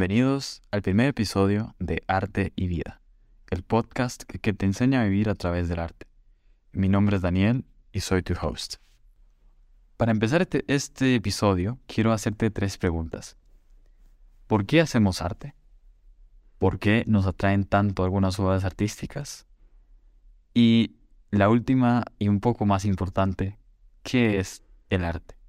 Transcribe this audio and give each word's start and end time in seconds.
Bienvenidos 0.00 0.62
al 0.70 0.80
primer 0.80 1.08
episodio 1.08 1.74
de 1.78 2.02
Arte 2.06 2.54
y 2.56 2.68
Vida, 2.68 3.02
el 3.50 3.62
podcast 3.62 4.22
que 4.22 4.54
te 4.54 4.64
enseña 4.64 5.02
a 5.02 5.04
vivir 5.04 5.28
a 5.28 5.34
través 5.34 5.68
del 5.68 5.78
arte. 5.78 6.06
Mi 6.72 6.88
nombre 6.88 7.16
es 7.16 7.22
Daniel 7.22 7.66
y 7.92 8.00
soy 8.00 8.22
tu 8.22 8.32
host. 8.40 8.76
Para 9.98 10.12
empezar 10.12 10.40
este, 10.40 10.64
este, 10.68 11.14
episodio, 11.14 11.78
quiero 11.86 12.14
hacerte 12.14 12.50
tres 12.50 12.78
preguntas. 12.78 13.36
¿Por 14.46 14.64
qué 14.64 14.80
hacemos 14.80 15.20
arte? 15.20 15.54
¿Por 16.56 16.78
qué 16.78 17.04
nos 17.06 17.26
atraen 17.26 17.66
tanto 17.66 18.02
algunas 18.02 18.40
obras 18.40 18.64
artísticas? 18.64 19.46
Y 20.54 20.96
la 21.30 21.50
última 21.50 22.04
y 22.18 22.28
un 22.28 22.40
poco 22.40 22.64
más 22.64 22.86
importante, 22.86 23.58
¿qué 24.02 24.38
es 24.38 24.62
el 24.88 25.04
arte? 25.04 25.39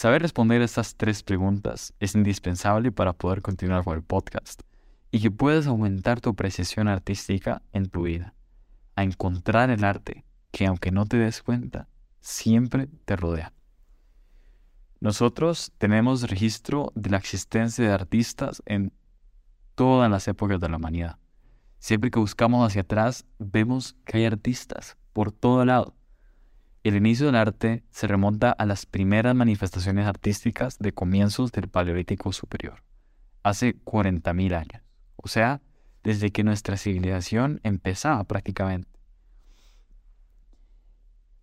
Saber 0.00 0.22
responder 0.22 0.62
estas 0.62 0.96
tres 0.96 1.22
preguntas 1.22 1.92
es 2.00 2.14
indispensable 2.14 2.90
para 2.90 3.12
poder 3.12 3.42
continuar 3.42 3.84
con 3.84 3.98
el 3.98 4.02
podcast 4.02 4.62
y 5.10 5.20
que 5.20 5.30
puedas 5.30 5.66
aumentar 5.66 6.22
tu 6.22 6.30
apreciación 6.30 6.88
artística 6.88 7.60
en 7.74 7.84
tu 7.84 8.04
vida, 8.04 8.32
a 8.96 9.02
encontrar 9.02 9.68
el 9.68 9.84
arte 9.84 10.24
que 10.52 10.64
aunque 10.64 10.90
no 10.90 11.04
te 11.04 11.18
des 11.18 11.42
cuenta, 11.42 11.86
siempre 12.22 12.88
te 13.04 13.14
rodea. 13.14 13.52
Nosotros 15.00 15.70
tenemos 15.76 16.22
registro 16.30 16.92
de 16.94 17.10
la 17.10 17.18
existencia 17.18 17.84
de 17.84 17.92
artistas 17.92 18.62
en 18.64 18.94
todas 19.74 20.10
las 20.10 20.26
épocas 20.28 20.60
de 20.60 20.68
la 20.70 20.78
humanidad. 20.78 21.18
Siempre 21.78 22.10
que 22.10 22.20
buscamos 22.20 22.66
hacia 22.66 22.80
atrás, 22.80 23.26
vemos 23.38 23.96
que 24.06 24.16
hay 24.16 24.24
artistas 24.24 24.96
por 25.12 25.30
todo 25.30 25.62
lado 25.66 25.94
el 26.82 26.96
inicio 26.96 27.26
del 27.26 27.36
arte 27.36 27.84
se 27.90 28.06
remonta 28.06 28.50
a 28.50 28.64
las 28.64 28.86
primeras 28.86 29.34
manifestaciones 29.34 30.06
artísticas 30.06 30.78
de 30.78 30.92
comienzos 30.92 31.52
del 31.52 31.68
Paleolítico 31.68 32.32
Superior, 32.32 32.82
hace 33.42 33.76
40.000 33.84 34.54
años, 34.54 34.82
o 35.16 35.28
sea, 35.28 35.60
desde 36.02 36.30
que 36.30 36.44
nuestra 36.44 36.78
civilización 36.78 37.60
empezaba 37.64 38.24
prácticamente. 38.24 38.88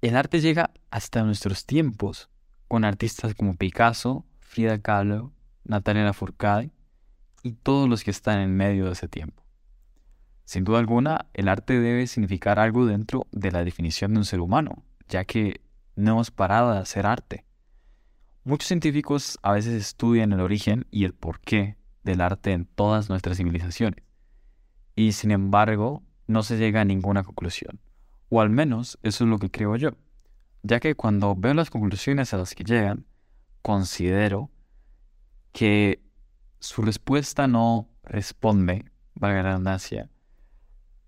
El 0.02 0.16
arte 0.16 0.42
llega 0.42 0.72
hasta 0.90 1.24
nuestros 1.24 1.66
tiempos, 1.66 2.30
con 2.68 2.84
artistas 2.84 3.36
como 3.36 3.56
Picasso, 3.56 4.26
Frida 4.40 4.80
Kahlo, 4.80 5.34
Natalia 5.64 6.04
Lafourcade 6.04 6.72
y 7.44 7.54
todos 7.54 7.88
los 7.88 8.04
que 8.04 8.12
están 8.12 8.40
en 8.40 8.56
medio 8.56 8.86
de 8.86 8.94
ese 8.94 9.08
tiempo. 9.08 9.44
Sin 10.46 10.64
duda 10.64 10.80
alguna, 10.80 11.28
el 11.34 11.48
arte 11.48 11.80
debe 11.80 12.08
significar 12.08 12.58
algo 12.58 12.86
dentro 12.86 13.28
de 13.32 13.52
la 13.52 13.64
definición 13.64 14.14
de 14.14 14.20
un 14.20 14.26
ser 14.26 14.40
humano, 14.40 14.84
ya 15.10 15.26
que 15.26 15.62
no 15.96 16.12
hemos 16.12 16.32
parado 16.32 16.72
de 16.74 16.80
hacer 16.80 17.06
arte. 17.06 17.46
Muchos 18.44 18.68
científicos 18.68 19.38
a 19.42 19.52
veces 19.52 19.74
estudian 19.74 20.32
el 20.32 20.40
origen 20.40 20.86
y 20.92 21.06
el 21.06 21.14
porqué 21.14 21.78
del 22.04 22.22
arte 22.22 22.54
en 22.54 22.66
todas 22.66 23.10
nuestras 23.10 23.38
civilizaciones, 23.38 24.04
y 24.96 25.12
sin 25.12 25.32
embargo 25.32 26.04
no 26.28 26.44
se 26.44 26.58
llega 26.58 26.82
a 26.82 26.86
ninguna 26.86 27.24
conclusión, 27.24 27.82
o 28.30 28.40
al 28.40 28.50
menos 28.50 28.98
eso 29.04 29.26
es 29.26 29.30
lo 29.30 29.40
que 29.40 29.52
creo 29.52 29.76
yo, 29.76 29.92
ya 30.64 30.80
que 30.80 30.96
cuando 30.96 31.36
veo 31.36 31.54
las 31.54 31.70
conclusiones 31.70 32.34
a 32.34 32.38
las 32.38 32.56
que 32.56 32.64
llegan, 32.64 33.06
considero 33.62 34.50
que 35.52 36.02
su 36.60 36.82
respuesta 36.82 37.48
no 37.48 37.90
responde, 38.04 38.86
valga 39.16 39.44
la 39.44 39.50
redundancia, 39.50 40.10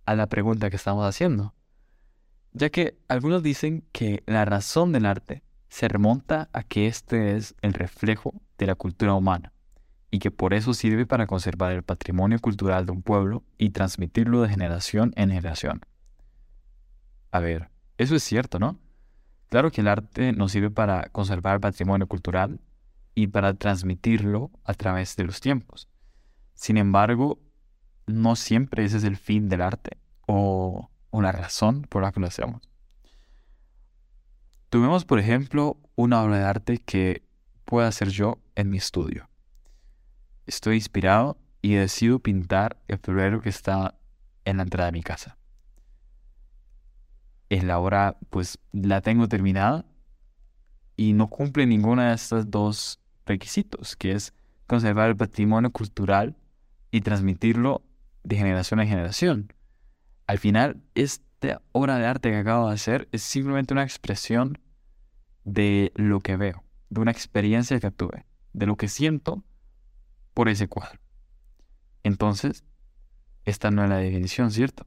a 0.06 0.16
la 0.16 0.28
pregunta 0.28 0.70
que 0.70 0.76
estamos 0.76 1.06
haciendo 1.06 1.54
ya 2.54 2.70
que 2.70 2.98
algunos 3.08 3.44
dicen 3.44 3.84
que 3.92 4.24
la 4.26 4.46
razón 4.46 4.92
del 4.92 5.06
arte 5.06 5.44
se 5.70 5.88
remonta 5.88 6.50
a 6.52 6.64
que 6.64 6.88
este 6.88 7.36
es 7.36 7.56
el 7.62 7.74
reflejo 7.74 8.34
de 8.58 8.68
la 8.68 8.76
cultura 8.76 9.14
humana 9.14 9.54
y 10.12 10.20
que 10.20 10.32
por 10.32 10.54
eso 10.54 10.74
sirve 10.74 11.06
para 11.06 11.28
conservar 11.28 11.72
el 11.72 11.84
patrimonio 11.84 12.40
cultural 12.40 12.86
de 12.86 12.92
un 12.92 13.04
pueblo 13.04 13.44
y 13.58 13.70
transmitirlo 13.70 14.42
de 14.42 14.50
generación 14.50 15.14
en 15.16 15.30
generación. 15.30 15.82
A 17.32 17.40
ver, 17.40 17.70
eso 17.98 18.16
es 18.16 18.24
cierto, 18.24 18.58
¿no? 18.58 18.80
Claro 19.50 19.72
que 19.72 19.82
el 19.82 19.88
arte 19.88 20.32
nos 20.32 20.52
sirve 20.52 20.72
para 20.72 21.10
conservar 21.10 21.56
el 21.56 21.62
patrimonio 21.62 22.08
cultural 22.08 22.60
y 23.14 23.28
para 23.28 23.54
transmitirlo 23.54 24.52
a 24.64 24.74
través 24.74 25.16
de 25.16 25.26
los 25.26 25.42
tiempos. 25.42 25.88
Sin 26.54 26.78
embargo, 26.78 27.40
no 28.08 28.36
siempre 28.36 28.86
ese 28.86 28.98
es 28.98 29.04
el 29.04 29.18
fin 29.18 29.50
del 29.50 29.62
arte 29.62 29.98
o 30.28 30.90
una 31.12 31.32
razón 31.32 31.84
por 31.84 32.04
la 32.04 32.12
que 32.12 32.20
lo 32.20 32.28
hacemos. 32.28 32.70
Tuvimos, 34.70 35.06
por 35.06 35.20
ejemplo, 35.20 35.78
una 35.96 36.22
obra 36.22 36.38
de 36.38 36.46
arte 36.46 36.78
que 36.78 37.24
pueda 37.66 37.88
hacer 37.88 38.10
yo 38.10 38.40
en 38.56 38.70
mi 38.70 38.78
estudio. 38.78 39.30
Estoy 40.46 40.76
inspirado 40.76 41.38
y 41.62 41.74
decido 41.74 42.20
pintar 42.20 42.82
el 42.88 43.00
florero 43.00 43.42
que 43.42 43.50
está 43.50 43.96
en 44.46 44.58
la 44.58 44.64
entrada 44.64 44.88
de 44.88 44.94
mi 44.94 45.04
casa. 45.04 45.38
En 47.50 47.68
la 47.68 47.80
obra, 47.80 48.18
pues 48.30 48.60
la 48.72 49.02
tengo 49.02 49.28
terminada 49.28 49.86
y 50.96 51.14
no 51.14 51.28
cumple 51.28 51.66
ninguna 51.66 52.10
de 52.10 52.16
estos 52.16 52.52
dos 52.52 53.00
requisitos, 53.26 53.96
que 53.96 54.12
es 54.12 54.34
conservar 54.68 55.10
el 55.10 55.18
patrimonio 55.18 55.72
cultural 55.72 56.38
y 56.92 57.02
transmitirlo 57.02 57.84
de 58.24 58.36
generación 58.36 58.82
en 58.82 58.88
generación. 58.88 59.54
Al 60.30 60.38
final, 60.38 60.84
esta 60.94 61.64
obra 61.72 61.98
de 61.98 62.06
arte 62.06 62.30
que 62.30 62.38
acabo 62.38 62.68
de 62.68 62.76
hacer 62.76 63.10
es 63.12 63.24
simplemente 63.24 63.74
una 63.74 63.82
expresión 63.82 64.60
de 65.44 65.92
lo 65.96 66.20
que 66.20 66.38
veo, 66.38 66.64
de 66.92 67.02
una 67.02 67.10
experiencia 67.10 67.80
que 67.80 67.90
tuve, 67.90 68.28
de 68.54 68.68
lo 68.68 68.78
que 68.78 68.90
siento 68.90 69.44
por 70.36 70.48
ese 70.48 70.68
cuadro. 70.68 71.00
Entonces, 72.04 72.64
esta 73.44 73.72
no 73.72 73.84
es 73.84 73.90
la 73.90 73.98
definición, 73.98 74.52
¿cierto? 74.52 74.86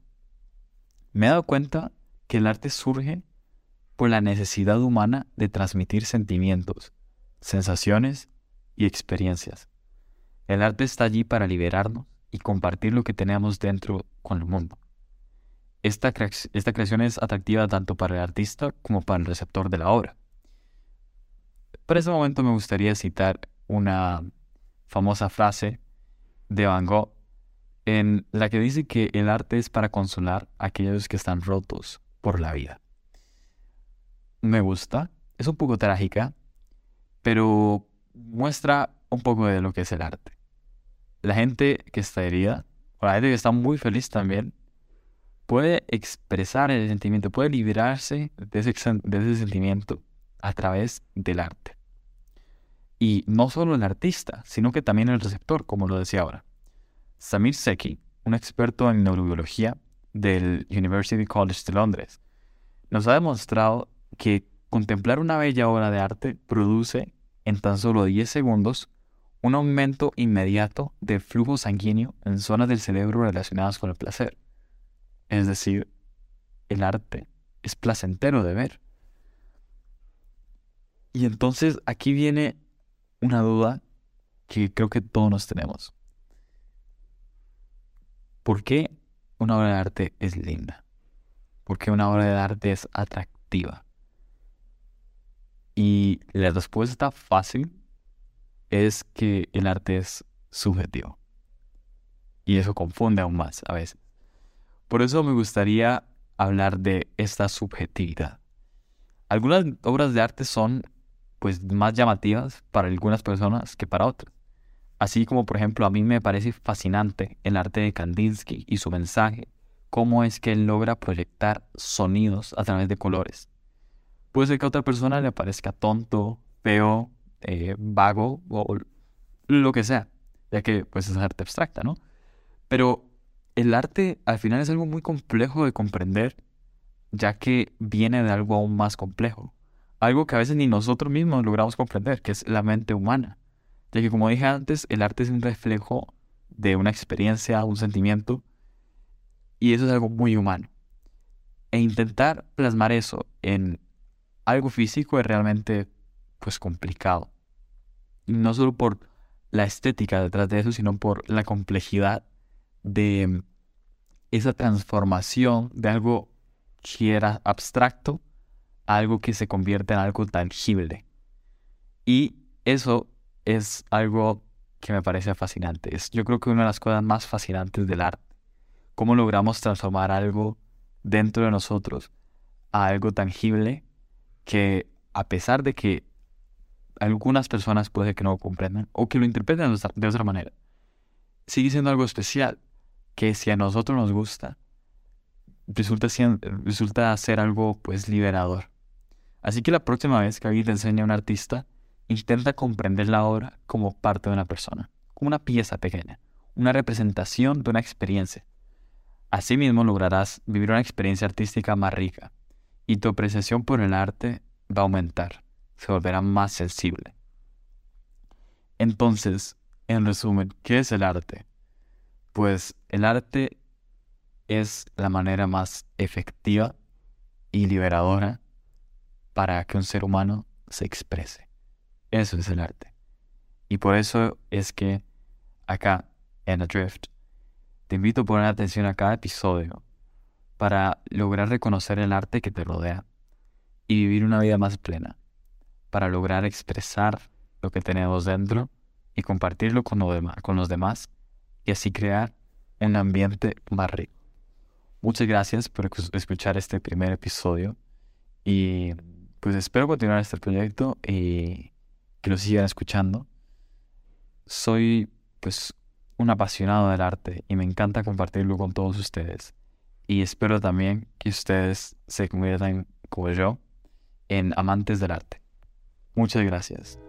Me 1.11 1.25
he 1.25 1.29
dado 1.29 1.43
cuenta 1.43 1.91
que 2.27 2.37
el 2.37 2.47
arte 2.47 2.69
surge 2.69 3.21
por 3.97 4.09
la 4.09 4.21
necesidad 4.21 4.79
humana 4.81 5.27
de 5.35 5.49
transmitir 5.49 6.05
sentimientos, 6.05 6.93
sensaciones 7.41 8.29
y 8.77 8.85
experiencias. 8.85 9.67
El 10.47 10.63
arte 10.63 10.85
está 10.85 11.03
allí 11.03 11.25
para 11.25 11.47
liberarnos 11.47 12.05
y 12.31 12.37
compartir 12.37 12.93
lo 12.93 13.03
que 13.03 13.13
tenemos 13.13 13.59
dentro 13.59 14.05
con 14.21 14.37
el 14.37 14.45
mundo. 14.45 14.77
Esta, 15.83 16.13
creación 16.13 17.01
es 17.01 17.21
atractiva 17.21 17.67
tanto 17.67 17.95
para 17.95 18.15
el 18.15 18.21
artista 18.21 18.73
como 18.81 19.01
para 19.01 19.19
el 19.19 19.25
receptor 19.25 19.69
de 19.69 19.77
la 19.77 19.89
obra. 19.89 20.15
Para 21.85 21.99
ese 21.99 22.09
momento 22.09 22.41
me 22.41 22.51
gustaría 22.51 22.95
citar 22.95 23.41
una 23.67 24.23
famosa 24.87 25.29
frase 25.29 25.81
de 26.47 26.65
Van 26.67 26.85
Gogh 26.85 27.11
en 27.85 28.25
la 28.31 28.49
que 28.49 28.61
dice 28.61 28.87
que 28.87 29.09
el 29.11 29.27
arte 29.27 29.57
es 29.57 29.69
para 29.69 29.89
consolar 29.89 30.47
a 30.57 30.67
aquellos 30.67 31.09
que 31.09 31.17
están 31.17 31.41
rotos 31.41 31.99
por 32.21 32.39
la 32.39 32.53
vida. 32.53 32.79
Me 34.41 34.61
gusta, 34.61 35.11
es 35.37 35.47
un 35.47 35.57
poco 35.57 35.77
trágica, 35.77 36.33
pero 37.21 37.85
muestra 38.13 38.95
un 39.09 39.19
poco 39.19 39.47
de 39.47 39.59
lo 39.59 39.73
que 39.73 39.81
es 39.81 39.91
el 39.91 40.01
arte. 40.01 40.31
La 41.21 41.35
gente 41.35 41.83
que 41.91 41.99
está 41.99 42.23
herida, 42.23 42.65
o 42.99 43.05
la 43.05 43.15
gente 43.15 43.27
que 43.27 43.33
está 43.33 43.51
muy 43.51 43.77
feliz 43.77 44.09
también, 44.09 44.53
puede 45.45 45.83
expresar 45.87 46.71
el 46.71 46.87
sentimiento, 46.87 47.29
puede 47.29 47.49
liberarse 47.49 48.31
de 48.37 48.59
ese, 48.59 48.73
sentimiento 48.73 50.01
a 50.41 50.53
través 50.53 51.03
del 51.15 51.39
arte. 51.39 51.77
Y 52.99 53.23
no 53.27 53.49
solo 53.49 53.75
el 53.75 53.83
artista, 53.83 54.41
sino 54.45 54.71
que 54.71 54.81
también 54.81 55.09
el 55.09 55.19
receptor, 55.19 55.65
como 55.65 55.87
lo 55.87 55.99
decía 55.99 56.21
ahora. 56.21 56.45
Samir 57.17 57.55
Seki, 57.55 57.99
un 58.23 58.33
experto 58.33 58.89
en 58.89 59.03
neurobiología 59.03 59.77
del 60.13 60.67
University 60.69 61.25
College 61.25 61.61
de 61.65 61.73
Londres, 61.73 62.21
nos 62.89 63.07
ha 63.07 63.13
demostrado 63.13 63.89
que 64.17 64.45
contemplar 64.69 65.19
una 65.19 65.37
bella 65.37 65.67
obra 65.67 65.91
de 65.91 65.99
arte 65.99 66.35
produce 66.35 67.13
en 67.45 67.59
tan 67.59 67.77
solo 67.77 68.05
10 68.05 68.29
segundos 68.29 68.89
un 69.41 69.55
aumento 69.55 70.13
inmediato 70.15 70.93
del 71.01 71.19
flujo 71.19 71.57
sanguíneo 71.57 72.15
en 72.23 72.39
zonas 72.39 72.69
del 72.69 72.79
cerebro 72.79 73.23
relacionadas 73.23 73.77
con 73.77 73.89
el 73.89 73.95
placer. 73.95 74.37
Es 75.33 75.47
decir, 75.47 75.91
el 76.69 76.83
arte 76.83 77.27
es 77.63 77.75
placentero 77.75 78.43
de 78.43 78.53
ver. 78.53 78.79
Y 81.11 81.25
entonces 81.25 81.79
aquí 81.87 82.13
viene 82.13 82.55
una 83.19 83.39
duda 83.41 83.81
que 84.47 84.71
creo 84.71 84.89
que 84.89 85.01
todos 85.01 85.31
nos 85.31 85.47
tenemos. 85.47 85.95
¿Por 88.43 88.63
qué 88.63 88.95
una 89.39 89.57
obra 89.57 89.69
de 89.69 89.73
arte 89.73 90.13
es 90.19 90.37
linda? 90.37 90.85
¿Por 91.63 91.79
qué 91.79 91.89
una 91.89 92.11
obra 92.11 92.25
de 92.25 92.37
arte 92.37 92.71
es 92.71 92.87
atractiva? 92.93 93.87
Y 95.73 96.19
la 96.33 96.51
respuesta 96.51 97.09
fácil 97.09 97.75
es 98.69 99.03
que 99.03 99.49
el 99.53 99.65
arte 99.65 99.97
es 99.97 100.23
subjetivo. 100.51 101.17
Y 102.45 102.57
eso 102.57 102.75
confunde 102.75 103.23
aún 103.23 103.35
más 103.35 103.63
a 103.67 103.73
veces. 103.73 104.02
Por 104.93 105.01
eso 105.01 105.23
me 105.23 105.33
gustaría 105.33 106.03
hablar 106.37 106.77
de 106.77 107.07
esta 107.17 107.49
subjetividad. 107.49 108.37
Algunas 109.27 109.65
obras 109.81 110.13
de 110.13 110.21
arte 110.21 110.45
son 110.45 110.83
pues 111.39 111.63
más 111.63 111.95
llamativas 111.95 112.63
para 112.69 112.89
algunas 112.89 113.23
personas 113.23 113.75
que 113.75 113.87
para 113.87 114.05
otras. 114.05 114.31
Así 114.99 115.25
como, 115.25 115.47
por 115.47 115.57
ejemplo, 115.57 115.87
a 115.87 115.89
mí 115.89 116.03
me 116.03 116.21
parece 116.21 116.51
fascinante 116.51 117.39
el 117.43 117.57
arte 117.57 117.79
de 117.79 117.91
Kandinsky 117.91 118.65
y 118.67 118.77
su 118.77 118.91
mensaje, 118.91 119.47
cómo 119.89 120.23
es 120.23 120.39
que 120.39 120.51
él 120.51 120.67
logra 120.67 120.99
proyectar 120.99 121.65
sonidos 121.73 122.53
a 122.55 122.63
través 122.63 122.87
de 122.87 122.95
colores. 122.95 123.49
Puede 124.31 124.45
ser 124.45 124.59
que 124.59 124.65
a 124.65 124.69
otra 124.69 124.83
persona 124.83 125.21
le 125.21 125.31
parezca 125.31 125.71
tonto, 125.71 126.39
feo, 126.61 127.09
eh, 127.41 127.73
vago 127.79 128.43
o 128.47 128.77
lo 129.47 129.71
que 129.71 129.83
sea, 129.83 130.07
ya 130.51 130.61
que 130.61 130.85
pues 130.85 131.09
es 131.09 131.17
arte 131.17 131.41
abstracta, 131.41 131.81
¿no? 131.81 131.95
Pero 132.67 133.09
el 133.55 133.73
arte 133.73 134.19
al 134.25 134.39
final 134.39 134.61
es 134.61 134.69
algo 134.69 134.85
muy 134.85 135.01
complejo 135.01 135.65
de 135.65 135.73
comprender, 135.73 136.35
ya 137.11 137.37
que 137.37 137.73
viene 137.79 138.23
de 138.23 138.31
algo 138.31 138.55
aún 138.55 138.75
más 138.75 138.97
complejo, 138.97 139.53
algo 139.99 140.25
que 140.25 140.35
a 140.35 140.39
veces 140.39 140.55
ni 140.55 140.67
nosotros 140.67 141.11
mismos 141.11 141.45
logramos 141.45 141.75
comprender, 141.75 142.21
que 142.21 142.31
es 142.31 142.47
la 142.47 142.63
mente 142.63 142.93
humana, 142.93 143.37
ya 143.91 144.01
que 144.01 144.09
como 144.09 144.29
dije 144.29 144.45
antes, 144.45 144.87
el 144.89 145.01
arte 145.01 145.23
es 145.23 145.29
un 145.29 145.41
reflejo 145.41 146.13
de 146.49 146.75
una 146.75 146.89
experiencia, 146.89 147.63
un 147.63 147.77
sentimiento, 147.77 148.43
y 149.59 149.73
eso 149.73 149.85
es 149.85 149.91
algo 149.91 150.09
muy 150.09 150.35
humano. 150.35 150.69
E 151.71 151.79
intentar 151.79 152.45
plasmar 152.55 152.91
eso 152.91 153.25
en 153.41 153.79
algo 154.45 154.69
físico 154.69 155.19
es 155.19 155.25
realmente 155.25 155.87
pues 156.39 156.59
complicado. 156.59 157.31
No 158.25 158.53
solo 158.53 158.73
por 158.73 158.99
la 159.51 159.63
estética 159.63 160.21
detrás 160.21 160.49
de 160.49 160.59
eso, 160.59 160.71
sino 160.71 160.97
por 160.97 161.27
la 161.29 161.43
complejidad 161.43 162.25
de 162.83 163.43
esa 164.31 164.53
transformación 164.53 165.71
de 165.73 165.89
algo 165.89 166.29
que 166.81 167.13
era 167.15 167.41
abstracto 167.43 168.21
a 168.85 168.97
algo 168.97 169.21
que 169.21 169.33
se 169.33 169.47
convierte 169.47 169.93
en 169.93 169.99
algo 169.99 170.25
tangible. 170.25 171.05
Y 172.05 172.35
eso 172.65 173.07
es 173.45 173.85
algo 173.89 174.43
que 174.79 174.91
me 174.91 175.01
parece 175.01 175.33
fascinante. 175.33 175.95
Es, 175.95 176.11
yo 176.11 176.25
creo 176.25 176.39
que 176.39 176.49
una 176.49 176.63
de 176.63 176.67
las 176.67 176.79
cosas 176.79 177.01
más 177.03 177.25
fascinantes 177.25 177.87
del 177.87 178.01
arte. 178.01 178.23
Cómo 178.95 179.15
logramos 179.15 179.61
transformar 179.61 180.11
algo 180.11 180.57
dentro 181.03 181.45
de 181.45 181.51
nosotros 181.51 182.11
a 182.71 182.87
algo 182.87 183.11
tangible 183.11 183.83
que 184.43 184.87
a 185.13 185.27
pesar 185.29 185.63
de 185.63 185.73
que 185.73 186.03
algunas 186.99 187.47
personas 187.47 187.89
puede 187.89 188.13
que 188.13 188.23
no 188.23 188.31
lo 188.31 188.37
comprendan 188.37 188.89
o 188.91 189.07
que 189.07 189.19
lo 189.19 189.25
interpreten 189.25 189.73
de 189.95 190.07
otra 190.07 190.23
manera, 190.23 190.51
sigue 191.47 191.69
siendo 191.69 191.89
algo 191.89 192.03
especial 192.03 192.59
que 193.15 193.35
si 193.35 193.51
a 193.51 193.55
nosotros 193.55 193.97
nos 193.97 194.11
gusta, 194.11 194.57
resulta, 195.67 196.07
resulta 196.63 197.15
ser 197.17 197.39
algo 197.39 197.79
pues 197.81 198.07
liberador. 198.09 198.69
Así 199.41 199.61
que 199.61 199.71
la 199.71 199.83
próxima 199.83 200.21
vez 200.21 200.39
que 200.39 200.47
alguien 200.47 200.65
te 200.65 200.71
enseñe 200.71 201.01
a 201.01 201.03
un 201.03 201.11
artista, 201.11 201.65
intenta 202.07 202.53
comprender 202.53 203.09
la 203.09 203.25
obra 203.25 203.59
como 203.65 203.91
parte 203.91 204.29
de 204.29 204.33
una 204.33 204.45
persona, 204.45 204.89
como 205.13 205.27
una 205.27 205.39
pieza 205.39 205.77
pequeña, 205.77 206.19
una 206.55 206.71
representación 206.71 207.63
de 207.63 207.69
una 207.69 207.79
experiencia. 207.79 208.45
Asimismo 209.31 209.83
lograrás 209.83 210.41
vivir 210.45 210.69
una 210.69 210.79
experiencia 210.79 211.25
artística 211.25 211.75
más 211.75 211.93
rica 211.93 212.31
y 212.85 212.97
tu 212.97 213.09
apreciación 213.09 213.63
por 213.63 213.81
el 213.81 213.93
arte 213.93 214.41
va 214.69 214.81
a 214.81 214.83
aumentar, 214.83 215.43
se 215.77 215.91
volverá 215.91 216.21
más 216.21 216.51
sensible. 216.53 217.15
Entonces, 218.77 219.57
en 219.87 220.05
resumen, 220.05 220.53
¿qué 220.63 220.79
es 220.79 220.91
el 220.91 221.03
arte? 221.03 221.45
Pues 222.33 222.75
el 222.89 223.05
arte 223.05 223.57
es 224.47 224.87
la 224.95 225.09
manera 225.09 225.45
más 225.45 225.85
efectiva 225.99 226.75
y 227.51 227.67
liberadora 227.67 228.41
para 229.33 229.63
que 229.65 229.77
un 229.77 229.83
ser 229.83 230.03
humano 230.03 230.47
se 230.67 230.85
exprese. 230.85 231.47
Eso 232.09 232.37
es 232.37 232.49
el 232.49 232.59
arte. 232.59 232.93
Y 233.69 233.77
por 233.77 233.95
eso 233.95 234.39
es 234.49 234.73
que 234.73 235.03
acá 235.67 236.05
en 236.45 236.63
Adrift 236.63 237.05
te 237.87 237.95
invito 237.97 238.21
a 238.21 238.25
poner 238.25 238.45
atención 238.45 238.87
a 238.87 238.95
cada 238.95 239.13
episodio 239.13 239.83
para 240.57 241.01
lograr 241.09 241.49
reconocer 241.49 241.99
el 241.99 242.13
arte 242.13 242.41
que 242.41 242.51
te 242.51 242.63
rodea 242.63 243.05
y 243.87 244.05
vivir 244.05 244.23
una 244.23 244.39
vida 244.39 244.57
más 244.57 244.79
plena, 244.79 245.17
para 245.91 246.09
lograr 246.09 246.45
expresar 246.45 247.29
lo 247.61 247.69
que 247.69 247.81
tenemos 247.81 248.25
dentro 248.25 248.69
y 249.15 249.21
compartirlo 249.21 249.83
con, 249.83 249.99
con 250.41 250.55
los 250.55 250.69
demás 250.69 251.09
y 251.65 251.71
así 251.71 251.91
crear 251.91 252.33
un 252.79 252.95
ambiente 252.95 253.55
más 253.69 253.89
rico. 253.91 254.13
Muchas 255.01 255.27
gracias 255.27 255.69
por 255.69 255.89
escuchar 256.13 256.57
este 256.57 256.79
primer 256.79 257.11
episodio 257.11 257.75
y 258.45 258.93
pues 259.39 259.55
espero 259.55 259.87
continuar 259.87 260.19
este 260.19 260.37
proyecto 260.37 260.97
y 261.05 261.71
que 262.21 262.29
lo 262.29 262.37
sigan 262.37 262.65
escuchando. 262.65 263.27
Soy 264.45 265.09
pues 265.39 265.73
un 266.17 266.29
apasionado 266.29 266.89
del 266.89 267.01
arte 267.01 267.43
y 267.47 267.55
me 267.55 267.63
encanta 267.63 268.03
compartirlo 268.03 268.57
con 268.57 268.71
todos 268.71 268.97
ustedes 268.97 269.53
y 270.07 270.21
espero 270.21 270.61
también 270.61 271.07
que 271.17 271.29
ustedes 271.29 271.95
se 272.07 272.29
conviertan 272.29 272.87
como 273.09 273.29
yo 273.31 273.59
en 274.29 274.53
amantes 274.57 274.99
del 274.99 275.11
arte. 275.11 275.41
Muchas 276.15 276.43
gracias. 276.43 276.99